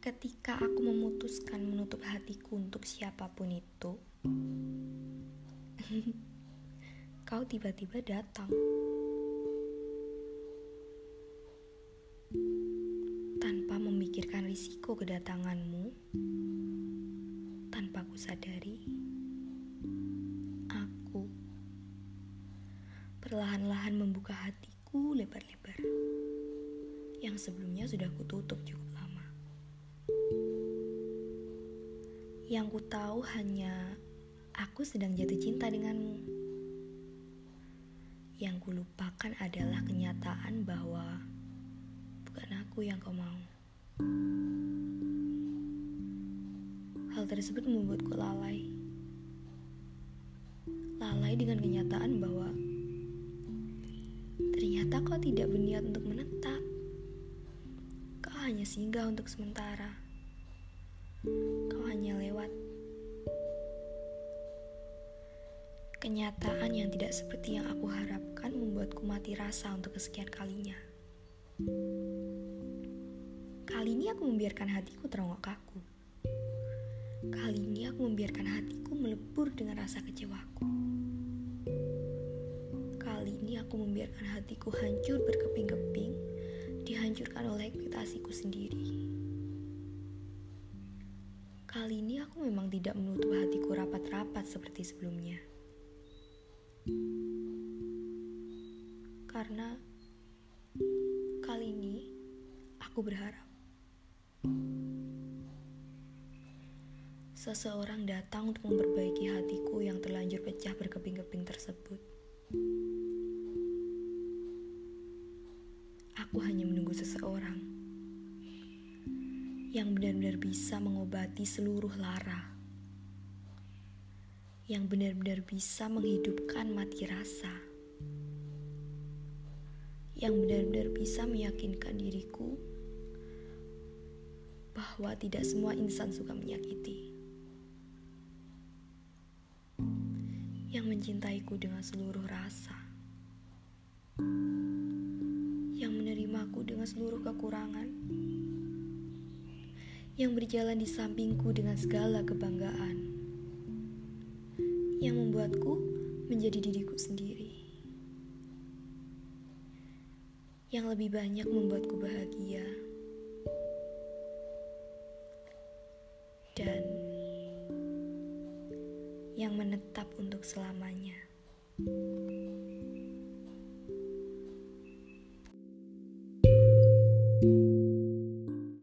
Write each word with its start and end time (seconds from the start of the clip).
ketika 0.00 0.56
aku 0.56 0.80
memutuskan 0.80 1.60
menutup 1.60 2.00
hatiku 2.00 2.56
untuk 2.56 2.88
siapa 2.88 3.28
pun 3.36 3.52
itu, 3.52 3.92
kau 7.28 7.44
tiba-tiba 7.44 8.00
datang. 8.00 8.48
Tanpa 13.44 13.76
memikirkan 13.76 14.48
risiko 14.48 14.96
kedatanganmu, 14.96 15.92
tanpa 17.68 18.00
ku 18.08 18.16
sadari, 18.16 18.80
aku 20.72 21.28
perlahan-lahan 23.20 24.00
membuka 24.00 24.32
hatiku 24.32 25.12
lebar-lebar 25.12 25.76
yang 27.20 27.36
sebelumnya 27.36 27.84
sudah 27.84 28.08
kututup 28.16 28.64
cukup 28.64 28.89
Yang 32.50 32.66
ku 32.74 32.80
tahu 32.90 33.22
hanya 33.38 33.94
aku 34.58 34.82
sedang 34.82 35.14
jatuh 35.14 35.38
cinta 35.38 35.70
denganmu. 35.70 36.18
Yang 38.42 38.56
ku 38.58 38.74
lupakan 38.74 39.30
adalah 39.38 39.78
kenyataan 39.86 40.66
bahwa 40.66 41.22
bukan 42.26 42.50
aku 42.58 42.82
yang 42.82 42.98
kau 42.98 43.14
mau. 43.14 43.38
Hal 47.14 47.30
tersebut 47.30 47.62
membuatku 47.62 48.18
lalai. 48.18 48.66
Lalai 50.98 51.38
dengan 51.38 51.62
kenyataan 51.62 52.18
bahwa 52.18 52.50
ternyata 54.58 54.98
kau 55.06 55.22
tidak 55.22 55.46
berniat 55.46 55.86
untuk 55.86 56.02
menetap 56.02 56.58
hanya 58.50 58.66
singgah 58.66 59.06
untuk 59.06 59.30
sementara. 59.30 59.94
Kenyataan 66.10 66.74
yang 66.74 66.90
tidak 66.90 67.14
seperti 67.14 67.54
yang 67.54 67.70
aku 67.70 67.86
harapkan 67.86 68.50
membuatku 68.50 69.06
mati 69.06 69.38
rasa 69.38 69.70
untuk 69.70 69.94
kesekian 69.94 70.26
kalinya. 70.26 70.74
Kali 73.62 73.94
ini 73.94 74.10
aku 74.10 74.26
membiarkan 74.26 74.74
hatiku 74.74 75.06
terongok 75.06 75.38
kaku. 75.38 75.78
Kali 77.30 77.62
ini 77.62 77.86
aku 77.86 78.10
membiarkan 78.10 78.42
hatiku 78.42 78.98
melebur 78.98 79.54
dengan 79.54 79.86
rasa 79.86 80.02
kecewaku. 80.02 80.66
Kali 82.98 83.30
ini 83.30 83.62
aku 83.62 83.78
membiarkan 83.78 84.34
hatiku 84.34 84.74
hancur 84.82 85.22
berkeping-keping 85.22 86.10
dihancurkan 86.90 87.54
oleh 87.54 87.70
ekspektasiku 87.70 88.34
sendiri. 88.34 89.06
Kali 91.70 92.02
ini 92.02 92.18
aku 92.18 92.42
memang 92.42 92.66
tidak 92.66 92.98
menutup 92.98 93.30
hatiku 93.30 93.78
rapat-rapat 93.78 94.42
seperti 94.42 94.82
sebelumnya. 94.82 95.38
Karena 99.28 99.76
kali 101.44 101.66
ini 101.74 101.96
aku 102.80 103.04
berharap 103.04 103.46
seseorang 107.36 108.04
datang 108.04 108.52
untuk 108.52 108.68
memperbaiki 108.68 109.28
hatiku 109.32 109.80
yang 109.84 110.00
terlanjur 110.00 110.40
pecah 110.44 110.76
berkeping-keping 110.76 111.48
tersebut. 111.48 112.00
aku 116.30 116.46
hanya 116.46 116.62
menunggu 116.62 116.94
seseorang 116.94 117.58
yang 119.74 119.90
benar-benar 119.98 120.38
bisa 120.38 120.78
mengobati 120.78 121.42
seluruh 121.42 121.90
lara, 121.98 122.54
yang 124.70 124.86
benar-benar 124.86 125.42
bisa 125.42 125.90
menghidupkan 125.90 126.70
mati 126.70 127.02
rasa, 127.02 127.50
yang 130.14 130.38
benar-benar 130.38 130.94
bisa 130.94 131.26
meyakinkan 131.26 131.98
diriku 131.98 132.54
bahwa 134.70 135.10
tidak 135.18 135.42
semua 135.42 135.74
insan 135.74 136.14
suka 136.14 136.30
menyakiti. 136.38 137.10
Yang 140.70 140.86
mencintaiku 140.86 141.58
dengan 141.58 141.82
seluruh 141.82 142.30
rasa. 142.30 142.78
Yang 145.74 145.92
menerimaku 145.98 146.62
dengan 146.62 146.86
seluruh 146.86 147.18
kekurangan, 147.26 147.90
yang 150.14 150.30
berjalan 150.38 150.78
di 150.78 150.86
sampingku 150.86 151.50
dengan 151.50 151.74
segala 151.74 152.22
kebanggaan, 152.22 153.19
yang 155.00 155.16
membuatku 155.16 155.80
menjadi 156.28 156.60
diriku 156.60 156.92
sendiri, 157.00 157.56
yang 160.68 160.92
lebih 160.92 161.08
banyak 161.08 161.48
membuatku 161.48 161.96
bahagia, 161.96 162.68
dan 166.52 166.84
yang 169.40 169.56
menetap 169.56 170.04
untuk 170.20 170.44
selamanya. 170.44 171.16